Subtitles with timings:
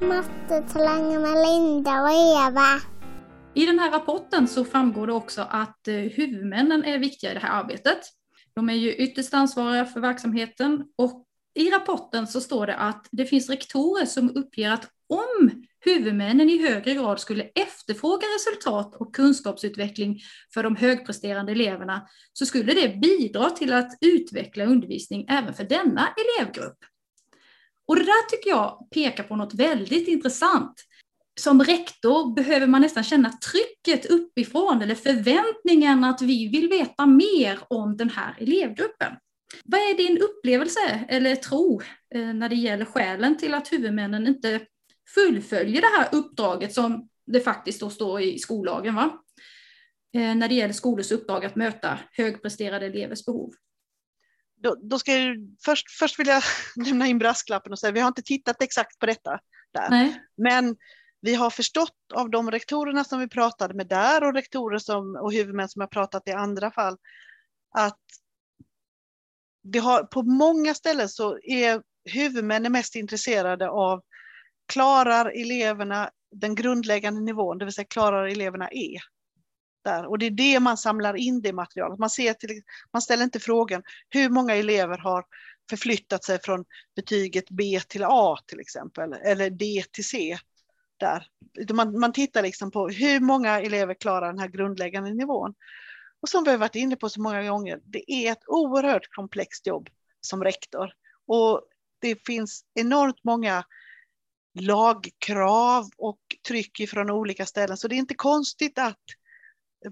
[0.00, 2.80] Mattetalanger med Linda och Eva.
[3.54, 7.40] I den här rapporten så framgår det också att eh, huvudmännen är viktiga i det
[7.40, 7.98] här arbetet.
[8.54, 13.26] De är ju ytterst ansvariga för verksamheten och i rapporten så står det att det
[13.26, 20.20] finns rektorer som uppger att om huvudmännen i högre grad skulle efterfråga resultat och kunskapsutveckling
[20.54, 26.08] för de högpresterande eleverna så skulle det bidra till att utveckla undervisning även för denna
[26.38, 26.78] elevgrupp.
[27.90, 30.74] Och det där tycker jag pekar på något väldigt intressant.
[31.40, 37.58] Som rektor behöver man nästan känna trycket uppifrån eller förväntningen att vi vill veta mer
[37.68, 39.12] om den här elevgruppen.
[39.64, 41.82] Vad är din upplevelse eller tro
[42.14, 44.60] eh, när det gäller skälen till att huvudmännen inte
[45.14, 49.12] fullföljer det här uppdraget som det faktiskt då står i skollagen, va?
[50.14, 53.50] Eh, när det gäller skolors uppdrag att möta högpresterade elevers behov?
[54.62, 56.42] Då, då ska jag, först, först vill jag
[56.86, 59.40] lämna in brasklappen och säga vi har inte tittat exakt på detta.
[59.72, 59.90] Där.
[59.90, 60.22] Nej.
[60.36, 60.76] Men
[61.20, 65.32] vi har förstått av de rektorerna som vi pratade med där och rektorer som, och
[65.32, 66.96] huvudmän som har pratat i andra fall
[67.74, 67.98] att
[69.62, 74.02] det har, på många ställen så är huvudmännen mest intresserade av
[74.66, 78.98] klarar eleverna den grundläggande nivån, det vill säga klarar eleverna E?
[79.84, 80.06] Där.
[80.06, 81.98] Och det är det man samlar in det materialet.
[81.98, 85.24] Man, ser till, man ställer inte frågan hur många elever har
[85.70, 86.64] förflyttat sig från
[86.96, 90.38] betyget B till A till exempel, eller D till C.
[90.96, 91.26] Där.
[91.72, 95.54] Man, man tittar liksom på hur många elever klarar den här grundläggande nivån.
[96.22, 99.66] Och som vi har varit inne på så många gånger, det är ett oerhört komplext
[99.66, 99.88] jobb
[100.20, 100.92] som rektor.
[101.26, 101.62] Och
[102.00, 103.64] det finns enormt många
[104.58, 107.76] lagkrav och tryck från olika ställen.
[107.76, 108.98] Så det är inte konstigt att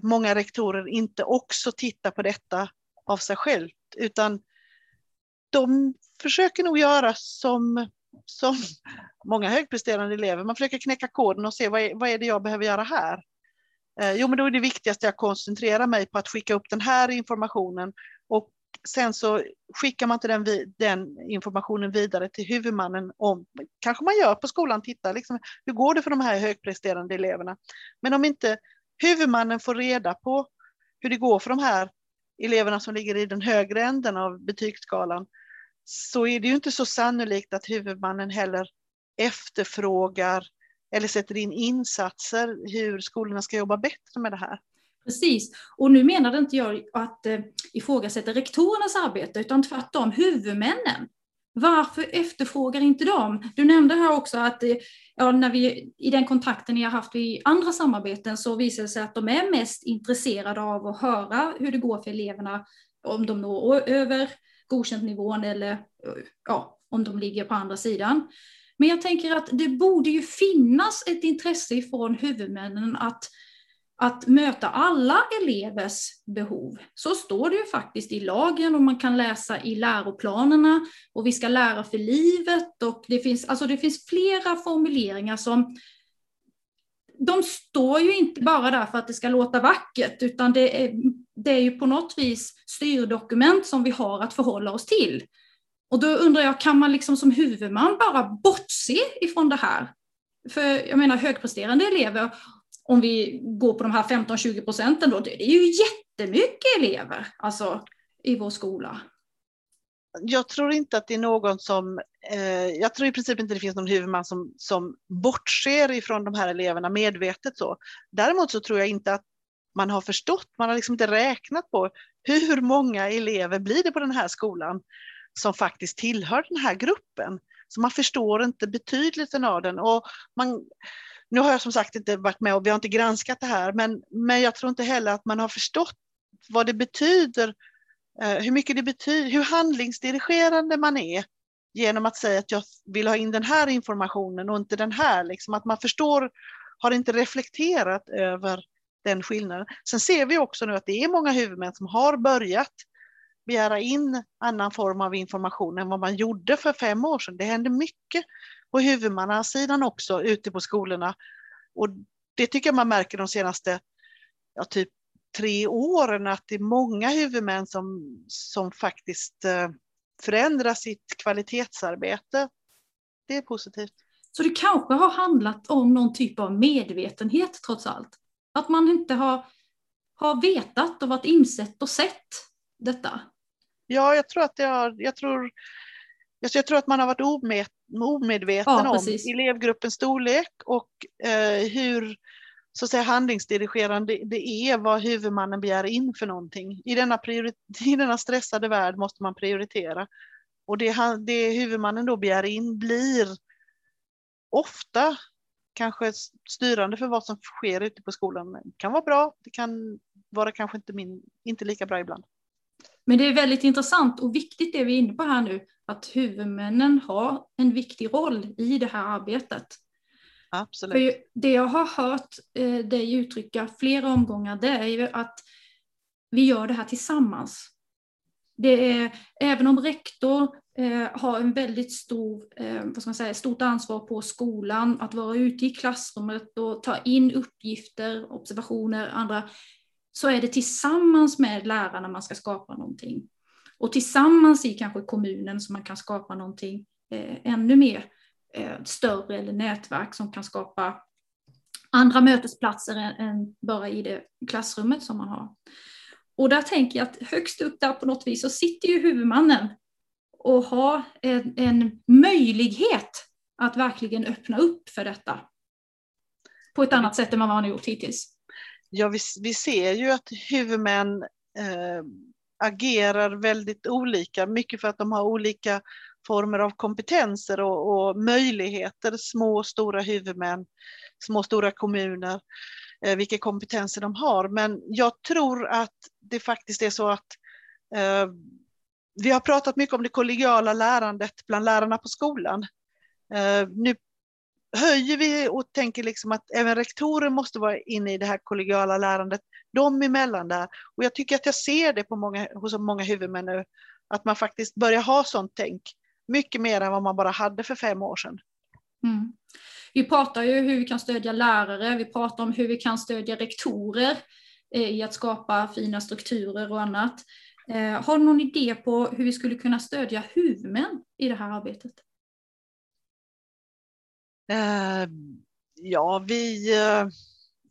[0.03, 2.69] många rektorer inte också tittar på detta
[3.05, 4.41] av sig självt, utan
[5.49, 7.89] de försöker nog göra som,
[8.25, 8.55] som
[9.25, 10.43] många högpresterande elever.
[10.43, 13.23] Man försöker knäcka koden och se vad är, vad är det jag behöver göra här.
[14.01, 16.69] Eh, jo, men då är det viktigaste att jag koncentrerar mig på att skicka upp
[16.69, 17.93] den här informationen
[18.29, 18.49] och
[18.87, 19.43] sen så
[19.73, 20.45] skickar man inte den,
[20.77, 23.45] den, informationen vidare till huvudmannen om,
[23.79, 27.57] kanske man gör på skolan, tittar liksom, hur går det för de här högpresterande eleverna?
[28.01, 28.57] Men om inte
[28.99, 30.47] huvudmannen får reda på
[30.99, 31.89] hur det går för de här
[32.43, 35.27] eleverna som ligger i den högre änden av betygsskalan,
[35.83, 38.67] så är det ju inte så sannolikt att huvudmannen heller
[39.17, 40.43] efterfrågar
[40.95, 44.59] eller sätter in insatser hur skolorna ska jobba bättre med det här.
[45.03, 47.39] Precis, och nu menade inte jag att eh,
[47.73, 51.09] ifrågasätta rektorernas arbete, utan tvärtom huvudmännen.
[51.53, 53.51] Varför efterfrågar inte de?
[53.55, 54.75] Du nämnde här också att eh,
[55.15, 58.89] ja, när vi, i den kontakten ni har haft i andra samarbeten så visar det
[58.89, 62.65] sig att de är mest intresserade av att höra hur det går för eleverna,
[63.07, 64.29] om de når över
[64.67, 68.27] godkänt nivån eller eh, ja, om de ligger på andra sidan.
[68.77, 73.23] Men jag tänker att det borde ju finnas ett intresse från huvudmännen att
[74.01, 76.77] att möta alla elevers behov.
[76.93, 80.79] Så står det ju faktiskt i lagen och man kan läsa i läroplanerna
[81.13, 85.75] och vi ska lära för livet och det finns, alltså det finns flera formuleringar som
[87.19, 90.93] de står ju inte bara där för att det ska låta vackert, utan det är,
[91.35, 95.23] det är ju på något vis styrdokument som vi har att förhålla oss till.
[95.91, 99.93] Och då undrar jag, kan man liksom som huvudman bara bortse ifrån det här?
[100.49, 102.31] För jag menar högpresterande elever
[102.89, 107.85] om vi går på de här 15-20 procenten då, det är ju jättemycket elever alltså,
[108.23, 109.01] i vår skola.
[110.21, 111.99] Jag tror inte att det är någon som,
[112.31, 116.33] eh, jag tror i princip inte det finns någon huvudman som, som bortser ifrån de
[116.33, 117.77] här eleverna medvetet så.
[118.11, 119.25] Däremot så tror jag inte att
[119.75, 121.89] man har förstått, man har liksom inte räknat på
[122.23, 124.81] hur många elever blir det på den här skolan
[125.39, 127.39] som faktiskt tillhör den här gruppen.
[127.69, 129.79] Så man förstår inte betydelsen av den.
[129.79, 130.03] Och
[130.35, 130.61] man,
[131.29, 133.73] nu har jag som sagt inte varit med och vi har inte granskat det här,
[133.73, 135.95] men, men jag tror inte heller att man har förstått
[136.49, 137.53] vad det betyder,
[138.21, 141.25] eh, hur mycket det betyder, hur handlingsdirigerande man är
[141.73, 145.23] genom att säga att jag vill ha in den här informationen och inte den här.
[145.23, 146.29] Liksom att man förstår,
[146.77, 148.63] har inte reflekterat över
[149.03, 149.65] den skillnaden.
[149.89, 152.73] Sen ser vi också nu att det är många huvudmän som har börjat
[153.49, 157.37] begära in annan form av information än vad man gjorde för fem år sedan.
[157.37, 158.25] Det händer mycket
[158.71, 161.15] på huvudmannasidan också ute på skolorna.
[161.75, 161.87] Och
[162.35, 163.79] det tycker jag man märker de senaste
[164.55, 164.89] ja, typ
[165.37, 169.69] tre åren att det är många huvudmän som, som faktiskt eh,
[170.21, 172.49] förändrar sitt kvalitetsarbete.
[173.27, 173.93] Det är positivt.
[174.31, 178.19] Så det kanske har handlat om någon typ av medvetenhet trots allt?
[178.53, 179.45] Att man inte har,
[180.15, 182.27] har vetat och varit insett och sett
[182.79, 183.21] detta?
[183.91, 185.49] Ja, jag tror att det har, jag tror,
[186.39, 187.21] jag tror att man har varit
[187.91, 190.89] omedveten ja, om elevgruppens storlek och
[191.23, 192.15] eh, hur
[192.71, 196.81] så att säga, handlingsdirigerande det är vad huvudmannen begär in för någonting.
[196.85, 197.19] I denna,
[197.85, 200.07] I denna stressade värld måste man prioritera.
[200.67, 203.27] Och det, det huvudmannen då begär in blir
[204.49, 205.17] ofta
[205.73, 206.13] kanske
[206.49, 208.51] styrande för vad som sker ute på skolan.
[208.51, 209.99] Det kan vara bra, det kan
[210.29, 212.23] vara kanske inte, min, inte lika bra ibland.
[213.05, 216.05] Men det är väldigt intressant och viktigt det vi är inne på här nu, att
[216.13, 219.67] huvudmännen har en viktig roll i det här arbetet.
[220.49, 220.93] Absolut.
[220.93, 225.39] För det jag har hört eh, dig uttrycka flera omgångar, det är ju att
[226.31, 227.67] vi gör det här tillsammans.
[228.57, 229.11] Det är,
[229.41, 233.99] även om rektor eh, har en väldigt stor, eh, vad ska man säga, stort ansvar
[233.99, 239.49] på skolan, att vara ute i klassrummet och ta in uppgifter, observationer, andra,
[240.19, 243.29] så är det tillsammans med lärarna man ska skapa någonting.
[243.77, 248.05] Och tillsammans i kanske kommunen som man kan skapa någonting eh, ännu mer
[248.53, 251.01] eh, större eller nätverk som kan skapa
[251.89, 255.55] andra mötesplatser än, än, bara i det klassrummet som man har.
[256.35, 259.67] Och där tänker jag att högst upp där på något vis så sitter ju huvudmannen
[260.37, 263.11] och har en, en möjlighet
[263.61, 265.39] att verkligen öppna upp för detta
[266.75, 268.38] på ett annat sätt än vad man har gjort hittills.
[268.89, 271.23] Ja, vi, vi ser ju att huvudmän
[271.57, 272.03] eh,
[272.63, 275.81] agerar väldigt olika, mycket för att de har olika
[276.27, 280.65] former av kompetenser och, och möjligheter, små och stora huvudmän,
[281.25, 282.39] små och stora kommuner,
[283.05, 284.47] eh, vilka kompetenser de har.
[284.47, 287.27] Men jag tror att det faktiskt är så att
[287.95, 288.27] eh,
[289.23, 292.63] vi har pratat mycket om det kollegiala lärandet bland lärarna på skolan.
[293.33, 293.95] Eh, nu
[294.77, 298.97] höjer vi och tänker liksom att även rektorer måste vara inne i det här kollegiala
[298.97, 299.41] lärandet,
[299.73, 300.67] de emellan där.
[300.95, 303.63] Och jag tycker att jag ser det på många, hos många huvudmän nu,
[304.07, 305.81] att man faktiskt börjar ha sånt tänk,
[306.27, 308.39] mycket mer än vad man bara hade för fem år sedan.
[309.03, 309.33] Mm.
[309.93, 313.35] Vi pratar ju hur vi kan stödja lärare, vi pratar om hur vi kan stödja
[313.35, 314.17] rektorer
[314.75, 317.21] eh, i att skapa fina strukturer och annat.
[317.69, 321.51] Eh, har du någon idé på hur vi skulle kunna stödja huvudmän i det här
[321.51, 321.91] arbetet?
[324.49, 325.07] Eh,
[325.75, 326.75] ja, vi...
[326.77, 327.07] Eh,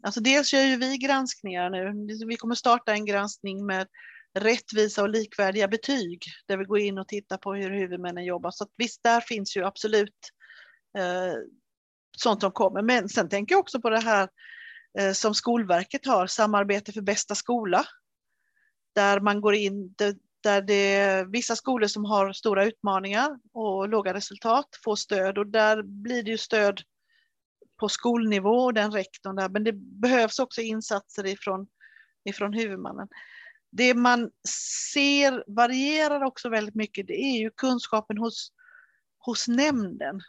[0.02, 2.25] alltså dels gör ju vi granskningar nu.
[2.26, 3.86] Vi kommer starta en granskning med
[4.34, 8.50] rättvisa och likvärdiga betyg där vi går in och tittar på hur huvudmännen jobbar.
[8.50, 10.16] Så att visst, där finns ju absolut
[10.98, 11.34] eh,
[12.16, 12.82] sånt som kommer.
[12.82, 14.28] Men sen tänker jag också på det här
[14.98, 17.84] eh, som Skolverket har, Samarbete för bästa skola.
[18.94, 19.94] Där man går in,
[20.49, 25.47] där det är vissa skolor som har stora utmaningar och låga resultat får stöd och
[25.47, 26.81] där blir det ju stöd
[27.77, 31.67] på skolnivå och den rektorn där, men det behövs också insatser ifrån,
[32.25, 33.09] ifrån huvudmannen.
[33.71, 34.31] Det man
[34.93, 38.53] ser varierar också väldigt mycket, det är ju kunskapen hos,
[39.19, 40.21] hos nämnden.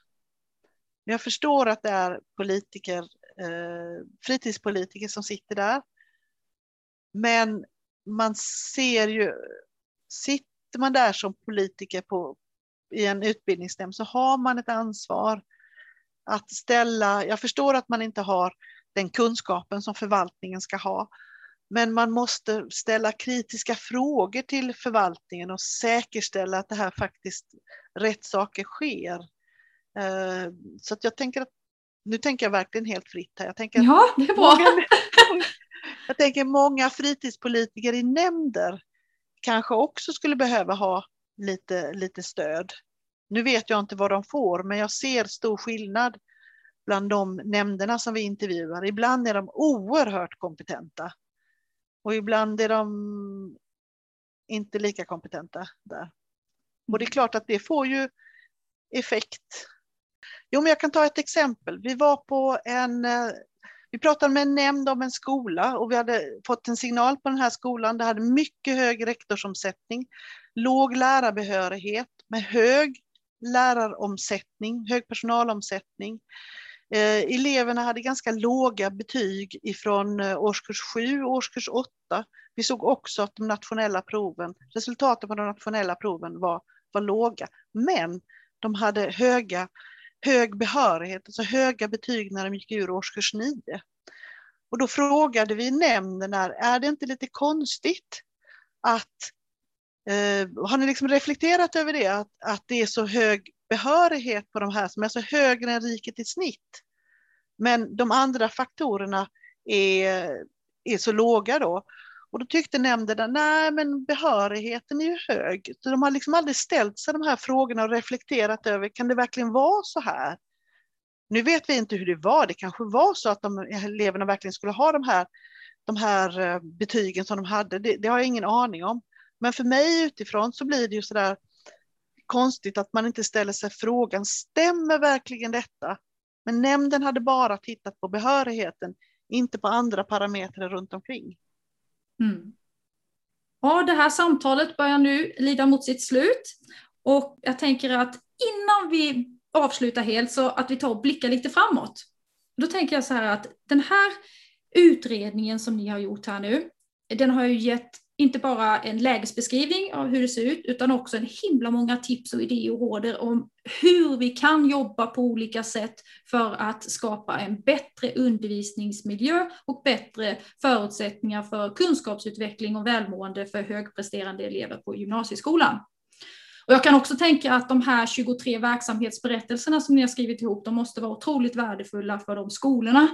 [1.04, 3.00] Jag förstår att det är politiker,
[3.38, 5.81] eh, fritidspolitiker som sitter där.
[7.13, 7.66] Men
[8.06, 9.33] man ser ju
[10.09, 12.35] sitter man där som politiker på,
[12.95, 15.41] i en utbildningsnämnd så har man ett ansvar
[16.25, 18.53] att ställa, jag förstår att man inte har
[18.95, 21.09] den kunskapen som förvaltningen ska ha,
[21.69, 27.45] men man måste ställa kritiska frågor till förvaltningen och säkerställa att det här faktiskt
[27.99, 29.19] rätt saker sker.
[29.99, 30.51] Eh,
[30.81, 31.49] så att jag tänker att
[32.06, 33.45] nu tänker jag verkligen helt fritt här.
[33.45, 34.56] Jag tänker ja, det är bra.
[34.56, 34.85] Många,
[36.07, 38.83] jag tänker många fritidspolitiker i nämnder
[39.39, 41.05] kanske också skulle behöva ha
[41.37, 42.71] lite, lite stöd.
[43.29, 46.17] Nu vet jag inte vad de får, men jag ser stor skillnad
[46.85, 48.85] bland de nämnderna som vi intervjuar.
[48.85, 51.13] Ibland är de oerhört kompetenta
[52.03, 53.57] och ibland är de
[54.47, 56.11] inte lika kompetenta där.
[56.91, 58.09] Och det är klart att det får ju
[58.95, 59.67] effekt.
[60.51, 61.79] Jo, men jag kan ta ett exempel.
[61.81, 63.31] Vi var på en eh,
[63.91, 67.29] vi pratade med en nämnd om en skola och vi hade fått en signal på
[67.29, 67.97] den här skolan.
[67.97, 70.07] Det hade mycket hög rektorsomsättning,
[70.55, 72.95] låg lärarbehörighet med hög
[73.53, 76.19] läraromsättning, hög personalomsättning.
[76.95, 81.89] Eh, eleverna hade ganska låga betyg ifrån eh, årskurs 7 och årskurs 8.
[82.55, 87.47] Vi såg också att de nationella proven, resultaten på de nationella proven var, var låga,
[87.73, 88.21] men
[88.59, 89.67] de hade höga
[90.21, 93.54] hög behörighet, alltså höga betyg när de gick ur årskurs 9.
[94.71, 98.21] Och då frågade vi nämnden, är det inte lite konstigt
[98.81, 99.18] att
[100.09, 104.59] eh, har ni liksom reflekterat över det, att, att det är så hög behörighet på
[104.59, 106.83] de här som är så högre än riket i snitt?
[107.57, 109.30] Men de andra faktorerna
[109.66, 110.30] är,
[110.83, 111.83] är så låga då.
[112.31, 115.74] Och då tyckte nämnden nej men behörigheten är ju hög.
[115.80, 119.16] Så de har liksom aldrig ställt sig de här frågorna och reflekterat över, kan det
[119.16, 120.38] verkligen vara så här?
[121.30, 124.54] Nu vet vi inte hur det var, det kanske var så att de, eleverna verkligen
[124.54, 125.28] skulle ha de här,
[125.86, 129.02] de här eh, betygen som de hade, det, det har jag ingen aning om.
[129.40, 131.38] Men för mig utifrån så blir det ju sådär
[132.26, 135.98] konstigt att man inte ställer sig frågan, stämmer verkligen detta?
[136.45, 138.95] Men nämnden hade bara tittat på behörigheten,
[139.30, 141.38] inte på andra parametrar runt omkring.
[142.19, 142.54] Mm.
[143.61, 146.42] Ja, det här samtalet börjar nu lida mot sitt slut.
[147.04, 148.16] Och jag tänker att
[148.49, 152.06] innan vi avslutar helt så att vi tar och blickar lite framåt.
[152.57, 154.11] Då tänker jag så här att den här
[154.76, 156.69] utredningen som ni har gjort här nu,
[157.16, 161.18] den har ju gett inte bara en lägesbeskrivning av hur det ser ut, utan också
[161.18, 163.49] en himla många tips och idéer och råder om
[163.81, 165.94] hur vi kan jobba på olika sätt
[166.31, 174.44] för att skapa en bättre undervisningsmiljö och bättre förutsättningar för kunskapsutveckling och välmående för högpresterande
[174.44, 175.80] elever på gymnasieskolan.
[176.68, 180.66] Och jag kan också tänka att de här 23 verksamhetsberättelserna som ni har skrivit ihop,
[180.66, 183.07] de måste vara otroligt värdefulla för de skolorna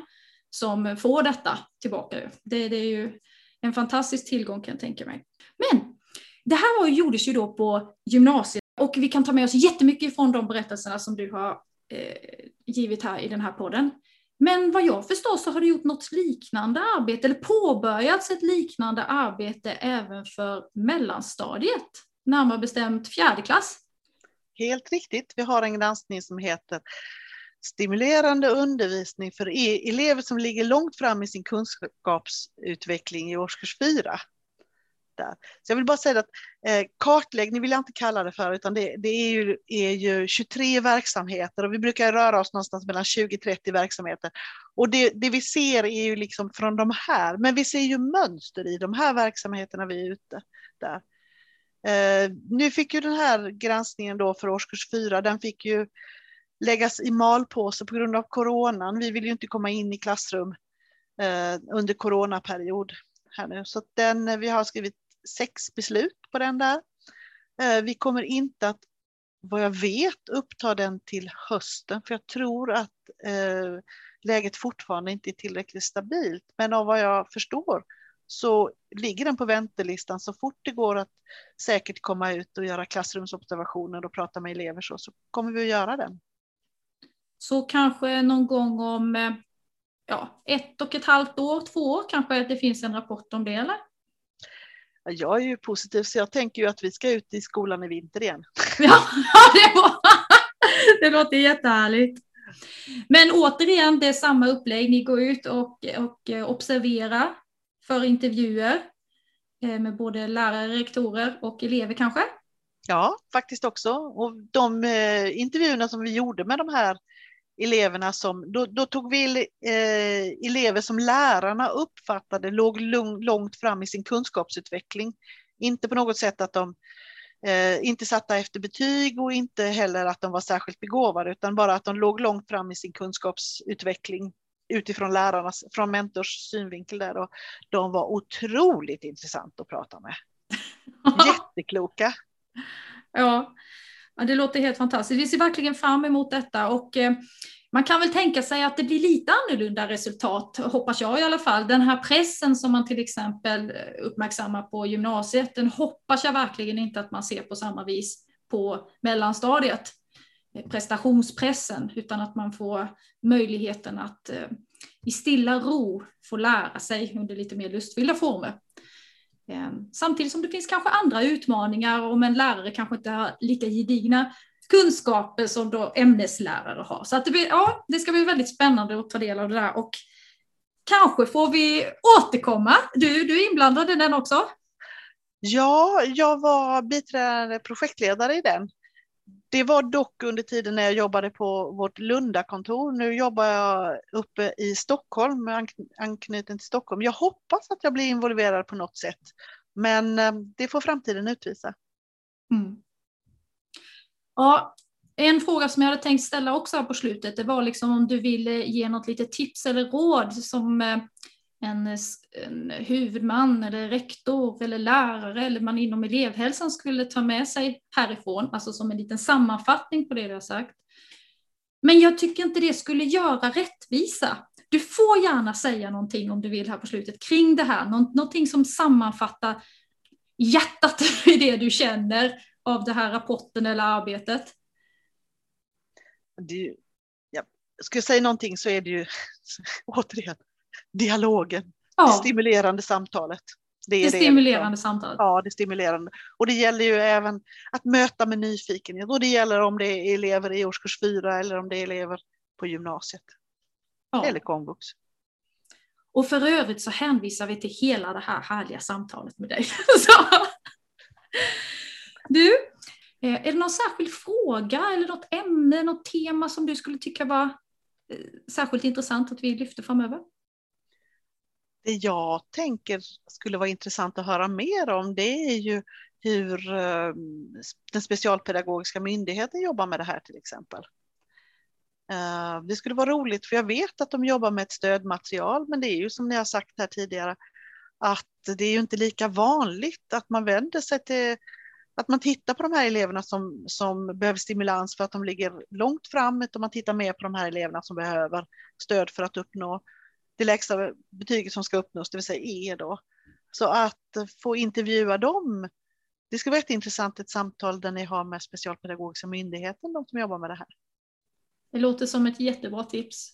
[0.49, 2.17] som får detta tillbaka.
[2.43, 3.19] Det, det är ju
[3.65, 5.23] en fantastisk tillgång kan jag tänka mig.
[5.57, 5.81] Men
[6.45, 10.15] det här var, gjordes ju då på gymnasiet och vi kan ta med oss jättemycket
[10.15, 11.51] från de berättelserna som du har
[11.91, 12.15] eh,
[12.65, 13.91] givit här i den här podden.
[14.39, 19.03] Men vad jag förstår så har du gjort något liknande arbete, eller påbörjats ett liknande
[19.03, 21.89] arbete även för mellanstadiet,
[22.25, 23.79] närmare bestämt fjärde klass.
[24.57, 25.33] Helt riktigt.
[25.35, 26.81] Vi har en granskning som heter
[27.65, 34.19] stimulerande undervisning för e-, elever som ligger långt fram i sin kunskapsutveckling i årskurs 4.
[35.17, 35.35] Där.
[35.63, 36.29] Så jag vill bara säga att
[36.67, 40.27] eh, kartläggning vill jag inte kalla det för, utan det, det är, ju, är, ju,
[40.27, 44.31] 23 verksamheter och vi brukar röra oss någonstans mellan 20-30 verksamheter.
[44.75, 47.97] Och det, det, vi ser är ju liksom från de här, men vi ser ju
[47.97, 50.41] mönster i de här verksamheterna vi är ute
[50.79, 51.01] där.
[51.87, 55.87] Eh, nu fick ju den här granskningen då för årskurs 4, den fick ju
[56.59, 58.99] läggas i malpåse på grund av coronan.
[58.99, 60.55] Vi vill ju inte komma in i klassrum
[61.21, 62.91] eh, under coronaperiod
[63.37, 63.61] här nu.
[63.65, 64.95] Så den, eh, vi har skrivit
[65.37, 66.81] sex beslut på den där.
[67.61, 68.79] Eh, vi kommer inte att,
[69.41, 72.91] vad jag vet, uppta den till hösten, för jag tror att
[73.25, 73.79] eh,
[74.21, 76.43] läget fortfarande inte är tillräckligt stabilt.
[76.57, 77.83] Men av vad jag förstår
[78.27, 81.09] så ligger den på väntelistan så fort det går att
[81.61, 85.67] säkert komma ut och göra klassrumsobservationer och prata med elever så, så kommer vi att
[85.67, 86.19] göra den.
[87.47, 89.31] Så kanske någon gång om eh,
[90.05, 93.53] ja, ett och ett halvt år, två år kanske det finns en rapport om det
[93.53, 93.75] eller?
[95.03, 97.87] Jag är ju positiv så jag tänker ju att vi ska ut i skolan i
[97.87, 98.43] vinter igen.
[98.79, 98.99] Ja,
[99.53, 99.95] det, var,
[101.01, 102.25] det låter jättehärligt.
[103.09, 104.89] Men återigen, det är samma upplägg.
[104.89, 107.35] Ni går ut och, och eh, observerar
[107.87, 108.81] för intervjuer
[109.63, 112.21] eh, med både lärare, rektorer och elever kanske?
[112.87, 113.91] Ja, faktiskt också.
[113.93, 114.85] Och de
[115.33, 116.97] intervjuerna som vi gjorde med de här
[117.57, 122.81] eleverna som, då, då tog vi eh, elever som lärarna uppfattade låg
[123.21, 125.13] långt fram i sin kunskapsutveckling.
[125.59, 126.75] Inte på något sätt att de
[127.47, 131.73] eh, inte satta efter betyg och inte heller att de var särskilt begåvade, utan bara
[131.73, 134.33] att de låg långt fram i sin kunskapsutveckling
[134.73, 137.17] utifrån lärarnas, från mentors synvinkel där.
[137.17, 137.29] Och
[137.69, 140.15] de var otroligt intressanta att prata med.
[141.25, 142.13] Jättekloka.
[143.11, 143.53] Ja,
[144.15, 145.21] Ja, det låter helt fantastiskt.
[145.21, 147.13] Vi ser verkligen fram emot detta och eh,
[147.75, 151.39] man kan väl tänka sig att det blir lite annorlunda resultat, hoppas jag i alla
[151.39, 151.67] fall.
[151.67, 156.77] Den här pressen som man till exempel eh, uppmärksammar på gymnasiet, den hoppas jag verkligen
[156.77, 159.91] inte att man ser på samma vis på mellanstadiet,
[160.55, 162.87] eh, prestationspressen, utan att man får
[163.23, 164.47] möjligheten att eh,
[165.05, 168.59] i stilla ro få lära sig under lite mer lustfyllda former.
[169.47, 173.65] Ehm, samtidigt som det finns kanske andra utmaningar om en lärare kanske inte har lika
[173.65, 174.35] gedigna
[174.69, 177.03] kunskaper som då ämneslärare har.
[177.03, 179.55] Så att det, blir, ja, det ska bli väldigt spännande att ta del av det
[179.55, 179.89] där och
[180.83, 181.85] kanske får vi
[182.19, 182.75] återkomma.
[182.93, 184.49] Du, du är inblandad i den också?
[185.39, 188.69] Ja, jag var biträdande projektledare i den.
[189.55, 192.91] Det var dock under tiden när jag jobbade på vårt Lundakontor.
[192.91, 197.01] Nu jobbar jag uppe i Stockholm med anknytning till Stockholm.
[197.01, 199.19] Jag hoppas att jag blir involverad på något sätt,
[199.75, 201.73] men eh, det får framtiden utvisa.
[202.51, 202.75] Mm.
[204.35, 204.75] Ja,
[205.15, 208.07] en fråga som jag hade tänkt ställa också här på slutet, det var liksom om
[208.07, 210.97] du ville ge något litet tips eller råd som eh,
[211.65, 211.97] en,
[212.45, 218.49] en huvudman eller rektor eller lärare eller man inom elevhälsan skulle ta med sig härifrån,
[218.51, 220.75] alltså som en liten sammanfattning på det du har sagt.
[221.81, 224.37] Men jag tycker inte det skulle göra rättvisa.
[224.69, 228.11] Du får gärna säga någonting om du vill här på slutet kring det här, Nå
[228.15, 229.63] någonting som sammanfattar
[230.37, 234.53] hjärtat i det du känner av den här rapporten eller arbetet.
[236.41, 236.75] Det,
[237.29, 237.43] ja,
[237.83, 239.05] ska jag säga någonting så är det ju
[239.85, 240.35] återigen
[240.93, 242.05] dialogen, ja.
[242.05, 243.41] det stimulerande samtalet.
[243.87, 245.15] Det, det stimulerande det, samtalet.
[245.19, 246.11] Ja, det stimulerande.
[246.37, 247.41] Och det gäller ju även
[247.71, 249.09] att möta med nyfikenhet.
[249.09, 252.19] Och det gäller om det är elever i årskurs fyra eller om det är elever
[252.59, 253.23] på gymnasiet.
[254.11, 254.25] Ja.
[254.25, 254.85] Eller komvux.
[256.13, 259.63] Och för övrigt så hänvisar vi till hela det här härliga samtalet med dig.
[259.99, 260.11] så.
[262.29, 262.53] Du,
[263.21, 267.25] eh, är det någon särskild fråga eller något ämne, något tema som du skulle tycka
[267.25, 267.43] var
[268.11, 268.17] eh,
[268.51, 270.19] särskilt intressant att vi lyfter framöver?
[271.85, 275.83] Det jag tänker skulle vara intressant att höra mer om det är ju
[276.19, 277.53] hur ehm,
[277.91, 280.83] den specialpedagogiska myndigheten jobbar med det här till exempel.
[282.11, 285.81] Eh, det skulle vara roligt för jag vet att de jobbar med ett stödmaterial men
[285.81, 287.35] det är ju som ni har sagt här tidigare
[287.97, 291.37] att det är ju inte lika vanligt att man vänder sig till
[291.95, 295.63] att man tittar på de här eleverna som, som behöver stimulans för att de ligger
[295.69, 298.45] långt fram, utan man tittar mer på de här eleverna som behöver
[298.83, 299.81] stöd för att uppnå
[300.35, 302.99] det lägsta betyget som ska uppnås, det vill säga E då.
[303.51, 303.99] Så att
[304.43, 305.69] få intervjua dem,
[306.31, 310.37] det ska vara jätteintressant ett samtal där ni har med Specialpedagogiska myndigheten, de som jobbar
[310.37, 310.67] med det här.
[311.71, 313.31] Det låter som ett jättebra tips.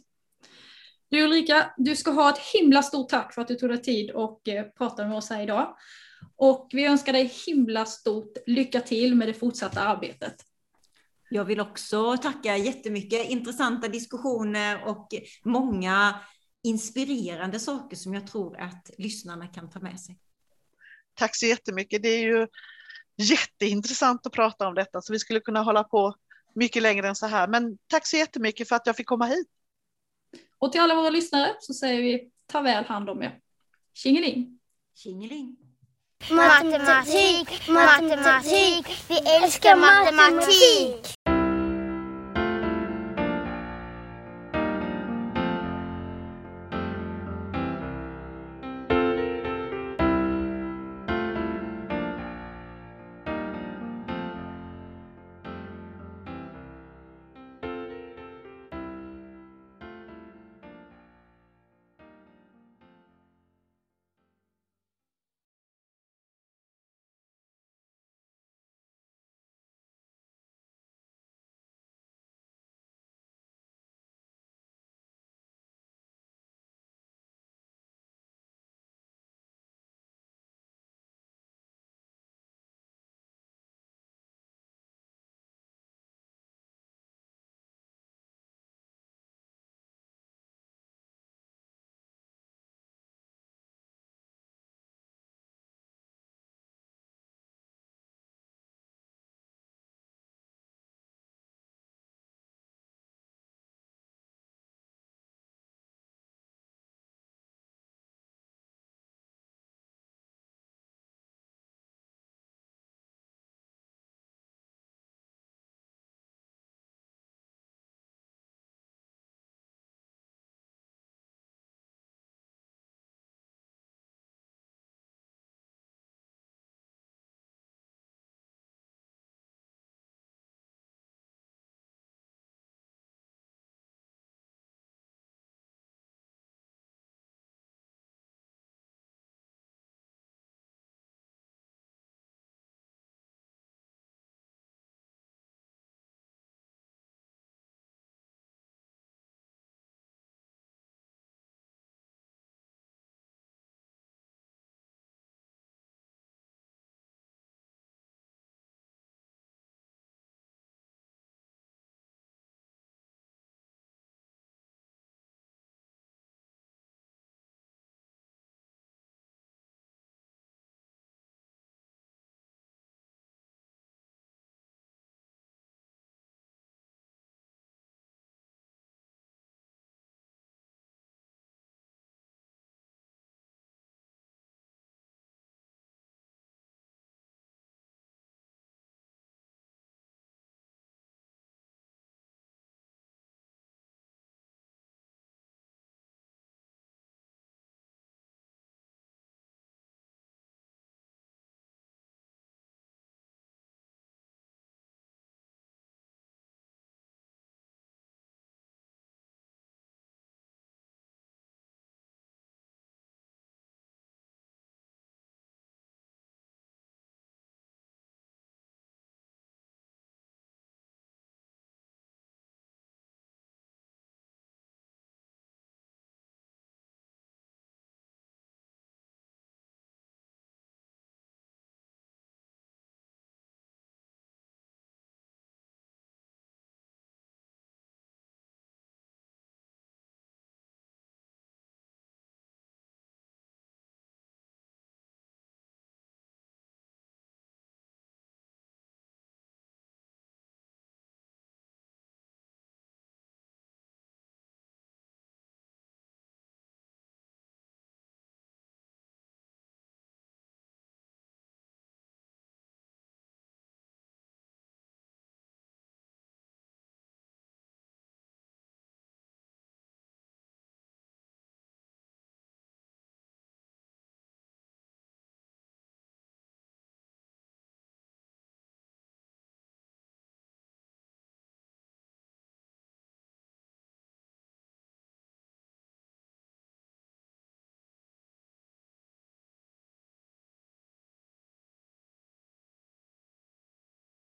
[1.09, 4.11] Du Ulrika, du ska ha ett himla stort tack för att du tog dig tid
[4.11, 5.75] och eh, pratade med oss här idag.
[6.35, 10.35] Och vi önskar dig himla stort lycka till med det fortsatta arbetet.
[11.29, 13.29] Jag vill också tacka jättemycket.
[13.29, 15.07] Intressanta diskussioner och
[15.43, 16.19] många
[16.63, 20.17] inspirerande saker som jag tror att lyssnarna kan ta med sig.
[21.13, 22.03] Tack så jättemycket.
[22.03, 22.47] Det är ju
[23.17, 26.15] jätteintressant att prata om detta, så vi skulle kunna hålla på
[26.55, 27.47] mycket längre än så här.
[27.47, 29.47] Men tack så jättemycket för att jag fick komma hit.
[30.59, 33.39] Och till alla våra lyssnare så säger vi ta väl hand om er.
[33.93, 34.59] Tjingeling!
[34.95, 35.57] Tjingeling!
[36.29, 41.15] Matematik, matematik, vi älskar matematik!